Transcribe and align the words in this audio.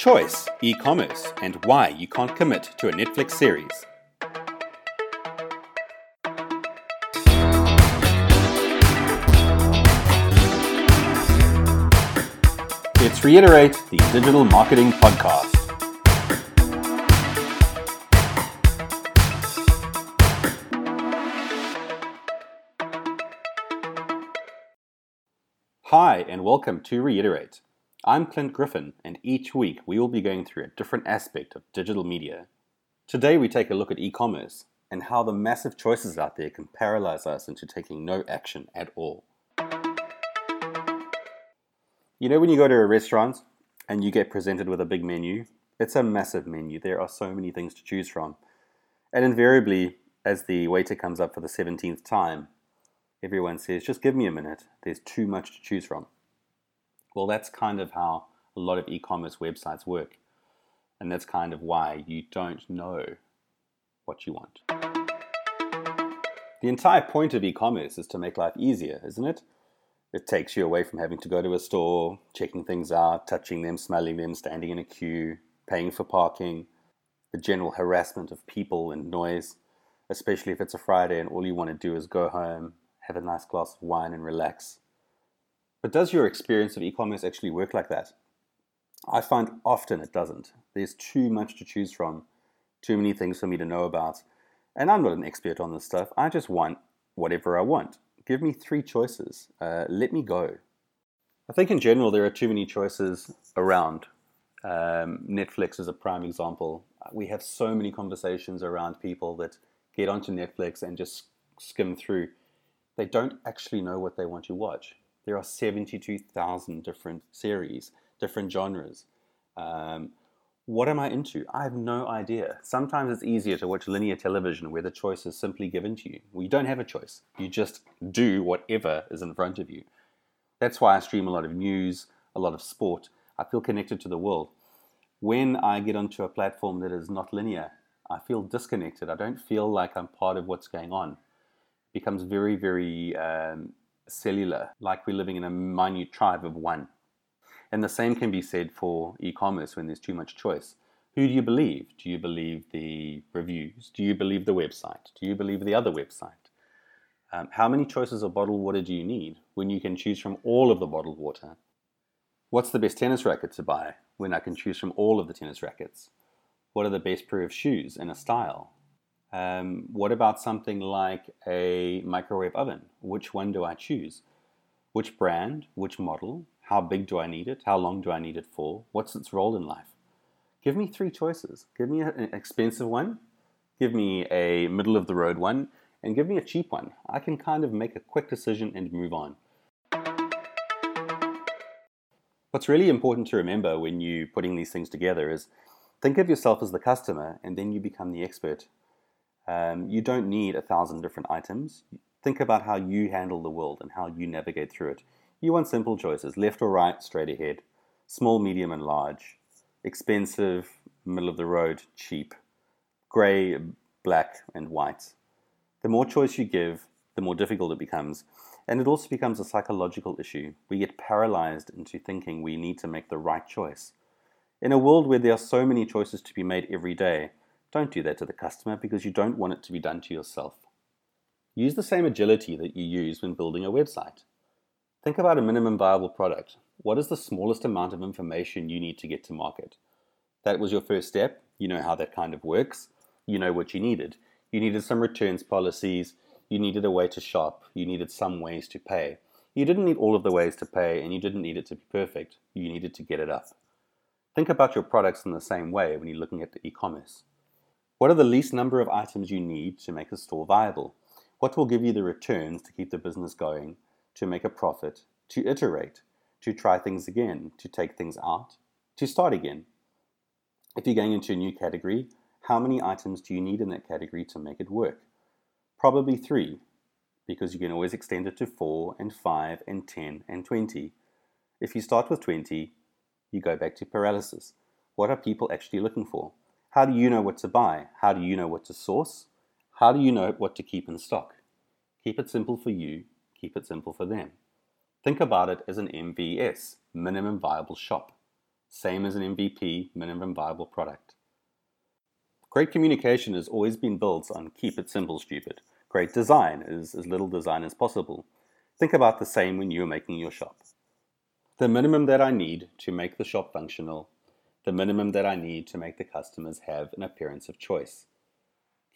Choice, 0.00 0.48
e 0.62 0.72
commerce, 0.72 1.30
and 1.42 1.62
why 1.66 1.88
you 1.88 2.08
can't 2.08 2.34
commit 2.34 2.62
to 2.78 2.88
a 2.88 2.92
Netflix 2.92 3.32
series. 3.32 3.68
Let's 12.98 13.22
reiterate 13.22 13.76
the 13.90 13.98
Digital 14.10 14.46
Marketing 14.46 14.90
Podcast. 14.92 15.54
Hi, 25.82 26.24
and 26.26 26.42
welcome 26.42 26.80
to 26.84 27.02
Reiterate. 27.02 27.60
I'm 28.02 28.24
Clint 28.24 28.54
Griffin, 28.54 28.94
and 29.04 29.18
each 29.22 29.54
week 29.54 29.80
we 29.84 29.98
will 29.98 30.08
be 30.08 30.22
going 30.22 30.46
through 30.46 30.64
a 30.64 30.68
different 30.68 31.06
aspect 31.06 31.54
of 31.54 31.70
digital 31.74 32.02
media. 32.02 32.46
Today 33.06 33.36
we 33.36 33.46
take 33.46 33.68
a 33.68 33.74
look 33.74 33.90
at 33.90 33.98
e 33.98 34.10
commerce 34.10 34.64
and 34.90 35.02
how 35.02 35.22
the 35.22 35.34
massive 35.34 35.76
choices 35.76 36.16
out 36.16 36.36
there 36.36 36.48
can 36.48 36.66
paralyze 36.72 37.26
us 37.26 37.46
into 37.46 37.66
taking 37.66 38.06
no 38.06 38.24
action 38.26 38.68
at 38.74 38.90
all. 38.96 39.24
You 42.18 42.30
know, 42.30 42.40
when 42.40 42.48
you 42.48 42.56
go 42.56 42.68
to 42.68 42.74
a 42.74 42.86
restaurant 42.86 43.42
and 43.86 44.02
you 44.02 44.10
get 44.10 44.30
presented 44.30 44.70
with 44.70 44.80
a 44.80 44.86
big 44.86 45.04
menu, 45.04 45.44
it's 45.78 45.94
a 45.94 46.02
massive 46.02 46.46
menu. 46.46 46.80
There 46.80 47.02
are 47.02 47.08
so 47.08 47.34
many 47.34 47.50
things 47.50 47.74
to 47.74 47.84
choose 47.84 48.08
from. 48.08 48.36
And 49.12 49.26
invariably, 49.26 49.96
as 50.24 50.44
the 50.44 50.68
waiter 50.68 50.94
comes 50.94 51.20
up 51.20 51.34
for 51.34 51.42
the 51.42 51.48
17th 51.48 52.02
time, 52.02 52.48
everyone 53.22 53.58
says, 53.58 53.84
just 53.84 54.00
give 54.00 54.16
me 54.16 54.24
a 54.24 54.32
minute, 54.32 54.64
there's 54.84 55.00
too 55.00 55.26
much 55.26 55.54
to 55.54 55.60
choose 55.60 55.84
from. 55.84 56.06
Well, 57.14 57.26
that's 57.26 57.50
kind 57.50 57.80
of 57.80 57.92
how 57.92 58.26
a 58.56 58.60
lot 58.60 58.78
of 58.78 58.88
e 58.88 58.98
commerce 58.98 59.36
websites 59.36 59.86
work. 59.86 60.18
And 61.00 61.10
that's 61.10 61.24
kind 61.24 61.52
of 61.52 61.62
why 61.62 62.04
you 62.06 62.22
don't 62.30 62.68
know 62.68 63.04
what 64.04 64.26
you 64.26 64.34
want. 64.34 64.60
The 66.62 66.68
entire 66.68 67.00
point 67.00 67.32
of 67.34 67.42
e 67.42 67.52
commerce 67.52 67.96
is 67.98 68.06
to 68.08 68.18
make 68.18 68.36
life 68.36 68.52
easier, 68.56 69.00
isn't 69.06 69.24
it? 69.24 69.42
It 70.12 70.26
takes 70.26 70.56
you 70.56 70.64
away 70.64 70.82
from 70.82 70.98
having 70.98 71.18
to 71.20 71.28
go 71.28 71.40
to 71.40 71.54
a 71.54 71.58
store, 71.58 72.18
checking 72.34 72.64
things 72.64 72.90
out, 72.90 73.28
touching 73.28 73.62
them, 73.62 73.78
smelling 73.78 74.16
them, 74.16 74.34
standing 74.34 74.70
in 74.70 74.78
a 74.78 74.84
queue, 74.84 75.38
paying 75.68 75.90
for 75.90 76.04
parking, 76.04 76.66
the 77.32 77.38
general 77.38 77.70
harassment 77.70 78.32
of 78.32 78.46
people 78.46 78.90
and 78.90 79.10
noise, 79.10 79.56
especially 80.10 80.52
if 80.52 80.60
it's 80.60 80.74
a 80.74 80.78
Friday 80.78 81.20
and 81.20 81.28
all 81.28 81.46
you 81.46 81.54
want 81.54 81.70
to 81.70 81.88
do 81.88 81.94
is 81.94 82.06
go 82.06 82.28
home, 82.28 82.74
have 83.02 83.16
a 83.16 83.20
nice 83.20 83.44
glass 83.44 83.76
of 83.76 83.82
wine, 83.82 84.12
and 84.12 84.24
relax. 84.24 84.80
But 85.82 85.92
does 85.92 86.12
your 86.12 86.26
experience 86.26 86.76
of 86.76 86.82
e 86.82 86.92
commerce 86.92 87.24
actually 87.24 87.50
work 87.50 87.72
like 87.72 87.88
that? 87.88 88.12
I 89.10 89.20
find 89.20 89.60
often 89.64 90.00
it 90.00 90.12
doesn't. 90.12 90.52
There's 90.74 90.94
too 90.94 91.30
much 91.30 91.56
to 91.58 91.64
choose 91.64 91.92
from, 91.92 92.24
too 92.82 92.96
many 92.96 93.12
things 93.12 93.40
for 93.40 93.46
me 93.46 93.56
to 93.56 93.64
know 93.64 93.84
about. 93.84 94.22
And 94.76 94.90
I'm 94.90 95.02
not 95.02 95.12
an 95.12 95.24
expert 95.24 95.58
on 95.58 95.72
this 95.72 95.84
stuff. 95.84 96.12
I 96.16 96.28
just 96.28 96.48
want 96.48 96.78
whatever 97.14 97.58
I 97.58 97.62
want. 97.62 97.98
Give 98.26 98.42
me 98.42 98.52
three 98.52 98.82
choices. 98.82 99.48
Uh, 99.60 99.86
let 99.88 100.12
me 100.12 100.22
go. 100.22 100.58
I 101.48 101.52
think 101.52 101.70
in 101.70 101.80
general 101.80 102.10
there 102.10 102.24
are 102.24 102.30
too 102.30 102.48
many 102.48 102.66
choices 102.66 103.32
around. 103.56 104.06
Um, 104.62 105.26
Netflix 105.28 105.80
is 105.80 105.88
a 105.88 105.92
prime 105.92 106.22
example. 106.22 106.84
We 107.12 107.26
have 107.28 107.42
so 107.42 107.74
many 107.74 107.90
conversations 107.90 108.62
around 108.62 109.00
people 109.00 109.34
that 109.36 109.56
get 109.96 110.08
onto 110.08 110.30
Netflix 110.30 110.82
and 110.82 110.96
just 110.96 111.24
skim 111.58 111.96
through. 111.96 112.28
They 112.96 113.06
don't 113.06 113.40
actually 113.46 113.80
know 113.80 113.98
what 113.98 114.16
they 114.16 114.26
want 114.26 114.44
to 114.44 114.54
watch. 114.54 114.94
There 115.26 115.36
are 115.36 115.44
72,000 115.44 116.82
different 116.82 117.22
series, 117.30 117.92
different 118.20 118.50
genres. 118.50 119.04
Um, 119.56 120.10
what 120.66 120.88
am 120.88 121.00
I 121.00 121.08
into? 121.10 121.44
I 121.52 121.64
have 121.64 121.74
no 121.74 122.06
idea. 122.06 122.58
Sometimes 122.62 123.12
it's 123.12 123.24
easier 123.24 123.58
to 123.58 123.66
watch 123.66 123.88
linear 123.88 124.16
television 124.16 124.70
where 124.70 124.82
the 124.82 124.90
choice 124.90 125.26
is 125.26 125.36
simply 125.36 125.68
given 125.68 125.96
to 125.96 126.12
you. 126.12 126.20
Well, 126.32 126.42
you 126.42 126.48
don't 126.48 126.66
have 126.66 126.78
a 126.78 126.84
choice. 126.84 127.22
You 127.38 127.48
just 127.48 127.80
do 128.10 128.42
whatever 128.42 129.04
is 129.10 129.22
in 129.22 129.34
front 129.34 129.58
of 129.58 129.68
you. 129.68 129.82
That's 130.60 130.80
why 130.80 130.96
I 130.96 131.00
stream 131.00 131.26
a 131.26 131.30
lot 131.30 131.44
of 131.44 131.54
news, 131.54 132.06
a 132.36 132.40
lot 132.40 132.54
of 132.54 132.62
sport. 132.62 133.08
I 133.38 133.44
feel 133.44 133.60
connected 133.60 134.00
to 134.02 134.08
the 134.08 134.18
world. 134.18 134.50
When 135.20 135.56
I 135.56 135.80
get 135.80 135.96
onto 135.96 136.22
a 136.22 136.28
platform 136.28 136.80
that 136.80 136.92
is 136.92 137.10
not 137.10 137.32
linear, 137.32 137.72
I 138.08 138.18
feel 138.18 138.42
disconnected. 138.42 139.10
I 139.10 139.16
don't 139.16 139.40
feel 139.40 139.70
like 139.70 139.96
I'm 139.96 140.08
part 140.08 140.36
of 140.36 140.46
what's 140.46 140.68
going 140.68 140.92
on. 140.92 141.12
It 141.12 141.92
becomes 141.92 142.22
very, 142.22 142.56
very 142.56 143.16
um, 143.16 143.72
cellular, 144.10 144.70
like 144.80 145.06
we're 145.06 145.16
living 145.16 145.36
in 145.36 145.44
a 145.44 145.50
minute 145.50 146.12
tribe 146.12 146.44
of 146.44 146.56
one. 146.56 146.88
And 147.72 147.82
the 147.82 147.88
same 147.88 148.16
can 148.16 148.30
be 148.30 148.42
said 148.42 148.72
for 148.72 149.14
e 149.20 149.32
commerce 149.32 149.76
when 149.76 149.86
there's 149.86 150.00
too 150.00 150.14
much 150.14 150.36
choice. 150.36 150.74
Who 151.14 151.26
do 151.26 151.32
you 151.32 151.42
believe? 151.42 151.86
Do 152.02 152.08
you 152.08 152.18
believe 152.18 152.64
the 152.72 153.22
reviews? 153.32 153.90
Do 153.94 154.02
you 154.02 154.14
believe 154.14 154.46
the 154.46 154.54
website? 154.54 155.12
Do 155.20 155.26
you 155.26 155.34
believe 155.34 155.64
the 155.64 155.74
other 155.74 155.90
website? 155.90 156.50
Um, 157.32 157.48
how 157.52 157.68
many 157.68 157.84
choices 157.84 158.22
of 158.22 158.34
bottled 158.34 158.60
water 158.60 158.82
do 158.82 158.92
you 158.92 159.04
need 159.04 159.38
when 159.54 159.70
you 159.70 159.80
can 159.80 159.96
choose 159.96 160.18
from 160.18 160.38
all 160.42 160.70
of 160.70 160.80
the 160.80 160.86
bottled 160.86 161.18
water? 161.18 161.56
What's 162.50 162.70
the 162.70 162.78
best 162.80 162.98
tennis 162.98 163.24
racket 163.24 163.52
to 163.52 163.62
buy 163.62 163.94
when 164.16 164.34
I 164.34 164.40
can 164.40 164.56
choose 164.56 164.78
from 164.78 164.92
all 164.96 165.20
of 165.20 165.28
the 165.28 165.34
tennis 165.34 165.62
rackets? 165.62 166.10
What 166.72 166.86
are 166.86 166.90
the 166.90 166.98
best 166.98 167.28
pair 167.28 167.42
of 167.42 167.52
shoes 167.52 167.96
and 167.96 168.10
a 168.10 168.14
style? 168.14 168.72
Um, 169.32 169.84
what 169.92 170.10
about 170.12 170.40
something 170.40 170.80
like 170.80 171.24
a 171.46 172.02
microwave 172.04 172.54
oven? 172.54 172.82
Which 173.00 173.32
one 173.32 173.52
do 173.52 173.64
I 173.64 173.74
choose? 173.74 174.22
Which 174.92 175.16
brand? 175.16 175.66
Which 175.74 175.98
model? 175.98 176.46
How 176.62 176.80
big 176.80 177.06
do 177.06 177.18
I 177.18 177.26
need 177.26 177.48
it? 177.48 177.62
How 177.64 177.76
long 177.76 178.00
do 178.00 178.10
I 178.10 178.18
need 178.18 178.36
it 178.36 178.46
for? 178.46 178.84
What's 178.92 179.14
its 179.14 179.32
role 179.32 179.56
in 179.56 179.66
life? 179.66 179.86
Give 180.62 180.76
me 180.76 180.88
three 180.88 181.10
choices. 181.10 181.66
Give 181.78 181.88
me 181.88 182.00
an 182.00 182.30
expensive 182.32 182.86
one, 182.86 183.18
give 183.78 183.94
me 183.94 184.26
a 184.26 184.68
middle 184.68 184.96
of 184.96 185.06
the 185.06 185.14
road 185.14 185.38
one, 185.38 185.68
and 186.02 186.14
give 186.14 186.28
me 186.28 186.36
a 186.36 186.42
cheap 186.42 186.70
one. 186.70 186.92
I 187.08 187.18
can 187.18 187.36
kind 187.36 187.64
of 187.64 187.72
make 187.72 187.96
a 187.96 188.00
quick 188.00 188.28
decision 188.28 188.72
and 188.74 188.92
move 188.92 189.12
on. 189.12 189.36
What's 192.50 192.68
really 192.68 192.88
important 192.88 193.28
to 193.28 193.36
remember 193.36 193.78
when 193.78 194.00
you're 194.00 194.26
putting 194.26 194.56
these 194.56 194.72
things 194.72 194.88
together 194.88 195.30
is 195.30 195.46
think 196.02 196.18
of 196.18 196.28
yourself 196.28 196.62
as 196.62 196.72
the 196.72 196.80
customer 196.80 197.38
and 197.44 197.56
then 197.56 197.70
you 197.70 197.80
become 197.80 198.12
the 198.12 198.24
expert. 198.24 198.66
Um, 199.50 199.88
you 199.88 200.00
don't 200.00 200.28
need 200.28 200.54
a 200.54 200.62
thousand 200.62 201.02
different 201.02 201.28
items. 201.28 201.82
Think 202.22 202.38
about 202.38 202.62
how 202.62 202.76
you 202.76 203.10
handle 203.10 203.42
the 203.42 203.50
world 203.50 203.78
and 203.80 203.90
how 203.96 204.06
you 204.06 204.24
navigate 204.24 204.70
through 204.70 204.92
it. 204.92 205.02
You 205.40 205.52
want 205.52 205.66
simple 205.66 205.96
choices 205.96 206.36
left 206.36 206.62
or 206.62 206.70
right, 206.70 207.02
straight 207.02 207.28
ahead, 207.28 207.62
small, 208.06 208.38
medium, 208.38 208.70
and 208.70 208.82
large, 208.82 209.38
expensive, 209.82 210.68
middle 211.04 211.28
of 211.28 211.36
the 211.36 211.46
road, 211.46 211.82
cheap, 211.96 212.32
grey, 213.08 213.58
black, 214.04 214.36
and 214.54 214.68
white. 214.68 215.14
The 215.82 215.88
more 215.88 216.04
choice 216.04 216.38
you 216.38 216.44
give, 216.44 216.86
the 217.16 217.22
more 217.22 217.34
difficult 217.34 217.72
it 217.72 217.78
becomes. 217.80 218.22
And 218.68 218.80
it 218.80 218.86
also 218.86 219.08
becomes 219.08 219.40
a 219.40 219.44
psychological 219.44 220.16
issue. 220.20 220.54
We 220.68 220.78
get 220.78 220.96
paralyzed 220.96 221.72
into 221.76 221.98
thinking 221.98 222.40
we 222.42 222.56
need 222.56 222.78
to 222.78 222.86
make 222.86 223.08
the 223.08 223.18
right 223.18 223.44
choice. 223.48 223.94
In 224.62 224.70
a 224.70 224.78
world 224.78 225.08
where 225.08 225.18
there 225.18 225.32
are 225.32 225.38
so 225.38 225.66
many 225.66 225.86
choices 225.86 226.22
to 226.22 226.34
be 226.34 226.44
made 226.44 226.68
every 226.70 226.94
day, 226.94 227.30
don't 227.72 227.90
do 227.90 228.02
that 228.02 228.18
to 228.18 228.26
the 228.26 228.32
customer 228.32 228.76
because 228.76 229.04
you 229.04 229.10
don't 229.10 229.38
want 229.38 229.52
it 229.52 229.62
to 229.64 229.72
be 229.72 229.78
done 229.78 230.00
to 230.02 230.14
yourself. 230.14 230.54
Use 231.54 231.74
the 231.74 231.82
same 231.82 232.04
agility 232.04 232.56
that 232.56 232.76
you 232.76 232.84
use 232.84 233.22
when 233.22 233.34
building 233.34 233.64
a 233.64 233.70
website. 233.70 234.24
Think 235.02 235.18
about 235.18 235.38
a 235.38 235.42
minimum 235.42 235.78
viable 235.78 236.08
product. 236.08 236.56
What 236.78 236.98
is 236.98 237.08
the 237.08 237.16
smallest 237.16 237.64
amount 237.64 237.92
of 237.92 238.02
information 238.02 238.68
you 238.68 238.80
need 238.80 238.98
to 238.98 239.08
get 239.08 239.24
to 239.24 239.32
market? 239.32 239.76
That 240.44 240.58
was 240.58 240.72
your 240.72 240.80
first 240.80 241.08
step. 241.08 241.42
You 241.58 241.68
know 241.68 241.82
how 241.82 241.94
that 241.96 242.14
kind 242.14 242.34
of 242.34 242.44
works. 242.44 242.88
You 243.26 243.38
know 243.38 243.52
what 243.52 243.74
you 243.74 243.80
needed. 243.80 244.16
You 244.52 244.60
needed 244.60 244.82
some 244.82 245.00
returns 245.00 245.42
policies. 245.42 246.14
You 246.48 246.58
needed 246.58 246.84
a 246.84 246.90
way 246.90 247.08
to 247.08 247.20
shop. 247.20 247.64
You 247.74 247.86
needed 247.86 248.10
some 248.10 248.40
ways 248.40 248.66
to 248.68 248.78
pay. 248.78 249.18
You 249.54 249.64
didn't 249.64 249.84
need 249.84 249.96
all 249.96 250.16
of 250.16 250.22
the 250.22 250.32
ways 250.32 250.56
to 250.56 250.66
pay, 250.66 251.02
and 251.02 251.12
you 251.12 251.20
didn't 251.20 251.42
need 251.42 251.56
it 251.56 251.66
to 251.66 251.76
be 251.76 251.82
perfect. 251.90 252.36
You 252.54 252.68
needed 252.68 252.94
to 252.94 253.02
get 253.02 253.20
it 253.20 253.30
up. 253.30 253.48
Think 254.34 254.48
about 254.48 254.74
your 254.74 254.84
products 254.84 255.24
in 255.24 255.32
the 255.32 255.40
same 255.40 255.70
way 255.70 255.96
when 255.96 256.08
you're 256.08 256.18
looking 256.18 256.42
at 256.42 256.52
the 256.52 256.66
e 256.66 256.70
commerce. 256.70 257.24
What 258.00 258.10
are 258.10 258.14
the 258.14 258.24
least 258.24 258.54
number 258.54 258.80
of 258.80 258.88
items 258.88 259.30
you 259.30 259.40
need 259.40 259.78
to 259.80 259.92
make 259.92 260.10
a 260.10 260.16
store 260.16 260.46
viable? 260.46 260.94
What 261.38 261.54
will 261.54 261.66
give 261.66 261.84
you 261.84 261.92
the 261.92 262.02
returns 262.02 262.62
to 262.62 262.72
keep 262.72 262.90
the 262.90 262.98
business 262.98 263.34
going? 263.34 263.76
to 264.14 264.26
make 264.26 264.44
a 264.44 264.50
profit, 264.50 265.00
to 265.30 265.46
iterate, 265.46 266.02
to 266.42 266.52
try 266.52 266.78
things 266.78 267.08
again, 267.08 267.52
to 267.58 267.68
take 267.68 267.96
things 267.96 268.18
out, 268.22 268.56
to 268.96 269.06
start 269.06 269.32
again. 269.32 269.64
If 270.76 270.86
you're 270.86 270.94
going 270.94 271.12
into 271.12 271.32
a 271.32 271.36
new 271.36 271.52
category, 271.52 272.08
how 272.42 272.58
many 272.58 272.82
items 272.82 273.20
do 273.20 273.34
you 273.34 273.40
need 273.40 273.60
in 273.60 273.70
that 273.70 273.88
category 273.88 274.24
to 274.26 274.38
make 274.38 274.60
it 274.60 274.70
work? 274.70 275.00
Probably 275.78 276.16
three, 276.16 276.58
because 277.26 277.54
you 277.54 277.60
can 277.60 277.72
always 277.72 277.94
extend 277.94 278.26
it 278.26 278.36
to 278.38 278.46
four 278.46 278.94
and 278.98 279.12
five 279.12 279.62
and 279.66 279.86
10 279.86 280.24
and 280.28 280.44
20. 280.44 280.92
If 281.60 281.74
you 281.74 281.80
start 281.80 282.10
with 282.10 282.20
20, 282.20 282.72
you 283.30 283.40
go 283.40 283.56
back 283.56 283.76
to 283.76 283.86
paralysis. 283.86 284.52
What 284.96 285.10
are 285.10 285.16
people 285.16 285.50
actually 285.52 285.80
looking 285.80 286.04
for? 286.04 286.32
How 286.70 286.84
do 286.84 286.92
you 286.92 287.10
know 287.10 287.22
what 287.22 287.38
to 287.38 287.48
buy? 287.48 287.86
How 288.00 288.12
do 288.12 288.20
you 288.20 288.36
know 288.36 288.48
what 288.48 288.64
to 288.66 288.74
source? 288.74 289.26
How 289.78 289.92
do 289.92 290.00
you 290.00 290.12
know 290.12 290.34
what 290.38 290.54
to 290.56 290.62
keep 290.62 290.88
in 290.88 290.98
stock? 290.98 291.34
Keep 292.04 292.18
it 292.18 292.30
simple 292.30 292.56
for 292.56 292.70
you 292.70 293.04
keep 293.40 293.56
it 293.56 293.66
simple 293.66 293.92
for 293.92 294.04
them. 294.04 294.30
Think 295.02 295.20
about 295.20 295.48
it 295.48 295.60
as 295.66 295.78
an 295.78 295.88
MVS, 295.88 296.76
minimum 296.92 297.40
viable 297.40 297.74
shop. 297.76 298.12
Same 298.68 299.06
as 299.06 299.16
an 299.16 299.34
MVP, 299.34 299.90
minimum 299.94 300.34
viable 300.34 300.66
product. 300.66 301.14
Great 302.50 302.70
communication 302.70 303.34
has 303.34 303.48
always 303.48 303.76
been 303.76 303.96
built 303.96 304.30
on 304.30 304.50
keep 304.50 304.78
it 304.78 304.90
simple, 304.90 305.18
stupid. 305.18 305.60
Great 305.88 306.12
design 306.12 306.62
is 306.66 306.94
as 306.94 307.06
little 307.06 307.28
design 307.28 307.64
as 307.64 307.74
possible. 307.74 308.26
Think 308.78 308.92
about 308.92 309.18
the 309.18 309.26
same 309.26 309.56
when 309.56 309.70
you're 309.70 309.86
making 309.86 310.18
your 310.18 310.30
shop. 310.30 310.56
The 311.58 311.68
minimum 311.68 312.06
that 312.06 312.20
I 312.20 312.30
need 312.30 312.68
to 312.78 312.92
make 312.92 313.18
the 313.18 313.24
shop 313.24 313.52
functional, 313.52 314.08
the 314.64 314.72
minimum 314.72 315.12
that 315.12 315.24
I 315.24 315.36
need 315.36 315.66
to 315.68 315.78
make 315.78 315.96
the 315.96 316.04
customers 316.04 316.60
have 316.66 316.90
an 316.96 317.02
appearance 317.02 317.48
of 317.48 317.58
choice. 317.58 318.06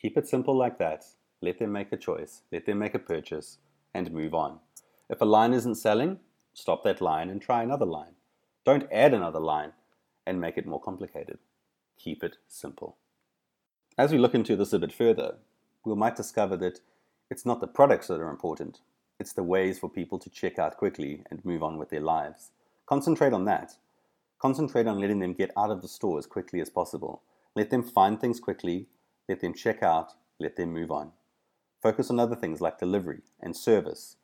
Keep 0.00 0.18
it 0.18 0.28
simple 0.28 0.56
like 0.56 0.78
that. 0.78 1.04
Let 1.40 1.58
them 1.58 1.72
make 1.72 1.92
a 1.92 1.96
choice, 1.96 2.42
let 2.52 2.66
them 2.66 2.78
make 2.78 2.94
a 2.94 2.98
purchase, 2.98 3.58
and 3.94 4.12
move 4.12 4.34
on. 4.34 4.60
If 5.08 5.20
a 5.20 5.26
line 5.26 5.52
isn't 5.52 5.76
selling, 5.76 6.20
stop 6.52 6.84
that 6.84 7.00
line 7.00 7.30
and 7.30 7.40
try 7.40 7.62
another 7.62 7.86
line. 7.86 8.14
Don't 8.64 8.90
add 8.92 9.14
another 9.14 9.40
line 9.40 9.72
and 10.26 10.40
make 10.40 10.56
it 10.56 10.66
more 10.66 10.80
complicated. 10.80 11.38
Keep 11.98 12.24
it 12.24 12.36
simple. 12.48 12.96
As 13.96 14.10
we 14.10 14.18
look 14.18 14.34
into 14.34 14.56
this 14.56 14.72
a 14.72 14.78
bit 14.78 14.92
further, 14.92 15.36
we 15.84 15.94
might 15.94 16.16
discover 16.16 16.56
that 16.58 16.80
it's 17.30 17.46
not 17.46 17.60
the 17.60 17.66
products 17.66 18.08
that 18.08 18.20
are 18.20 18.30
important, 18.30 18.80
it's 19.20 19.32
the 19.32 19.42
ways 19.42 19.78
for 19.78 19.88
people 19.88 20.18
to 20.18 20.30
check 20.30 20.58
out 20.58 20.76
quickly 20.76 21.24
and 21.30 21.44
move 21.44 21.62
on 21.62 21.78
with 21.78 21.90
their 21.90 22.00
lives. 22.00 22.50
Concentrate 22.86 23.32
on 23.32 23.44
that. 23.44 23.76
Concentrate 24.44 24.86
on 24.86 25.00
letting 25.00 25.20
them 25.20 25.32
get 25.32 25.50
out 25.56 25.70
of 25.70 25.80
the 25.80 25.88
store 25.88 26.18
as 26.18 26.26
quickly 26.26 26.60
as 26.60 26.68
possible. 26.68 27.22
Let 27.54 27.70
them 27.70 27.82
find 27.82 28.20
things 28.20 28.40
quickly, 28.40 28.88
let 29.26 29.40
them 29.40 29.54
check 29.54 29.82
out, 29.82 30.12
let 30.38 30.56
them 30.56 30.70
move 30.70 30.90
on. 30.90 31.12
Focus 31.80 32.10
on 32.10 32.20
other 32.20 32.36
things 32.36 32.60
like 32.60 32.78
delivery 32.78 33.22
and 33.40 33.56
service, 33.56 34.16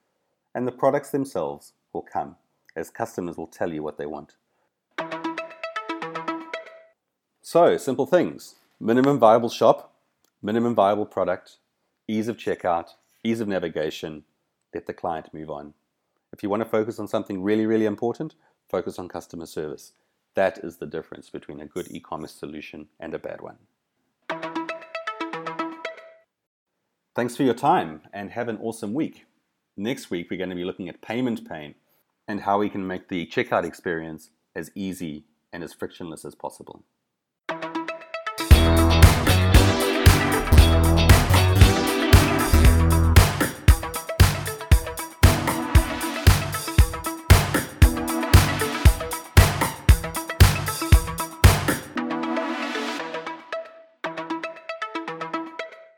and 0.54 0.68
the 0.68 0.72
products 0.72 1.08
themselves 1.08 1.72
will 1.94 2.02
come 2.02 2.36
as 2.76 2.90
customers 2.90 3.38
will 3.38 3.46
tell 3.46 3.72
you 3.72 3.82
what 3.82 3.96
they 3.96 4.04
want. 4.04 4.34
So, 7.40 7.78
simple 7.78 8.04
things 8.04 8.56
minimum 8.78 9.18
viable 9.18 9.48
shop, 9.48 9.94
minimum 10.42 10.74
viable 10.74 11.06
product, 11.06 11.56
ease 12.06 12.28
of 12.28 12.36
checkout, 12.36 12.90
ease 13.24 13.40
of 13.40 13.48
navigation, 13.48 14.24
let 14.74 14.86
the 14.86 14.92
client 14.92 15.32
move 15.32 15.48
on. 15.48 15.72
If 16.30 16.42
you 16.42 16.50
want 16.50 16.62
to 16.62 16.68
focus 16.68 16.98
on 16.98 17.08
something 17.08 17.42
really, 17.42 17.64
really 17.64 17.86
important, 17.86 18.34
focus 18.68 18.98
on 18.98 19.08
customer 19.08 19.46
service. 19.46 19.94
That 20.34 20.58
is 20.58 20.76
the 20.76 20.86
difference 20.86 21.28
between 21.30 21.60
a 21.60 21.66
good 21.66 21.88
e 21.90 22.00
commerce 22.00 22.32
solution 22.32 22.88
and 22.98 23.14
a 23.14 23.18
bad 23.18 23.40
one. 23.40 23.58
Thanks 27.14 27.36
for 27.36 27.42
your 27.42 27.54
time 27.54 28.02
and 28.12 28.30
have 28.30 28.48
an 28.48 28.58
awesome 28.58 28.94
week. 28.94 29.26
Next 29.76 30.10
week, 30.10 30.28
we're 30.30 30.38
going 30.38 30.50
to 30.50 30.56
be 30.56 30.64
looking 30.64 30.88
at 30.88 31.02
payment 31.02 31.48
pain 31.48 31.74
and 32.28 32.42
how 32.42 32.58
we 32.58 32.70
can 32.70 32.86
make 32.86 33.08
the 33.08 33.26
checkout 33.26 33.64
experience 33.64 34.30
as 34.54 34.70
easy 34.74 35.24
and 35.52 35.64
as 35.64 35.72
frictionless 35.72 36.24
as 36.24 36.34
possible. 36.34 36.84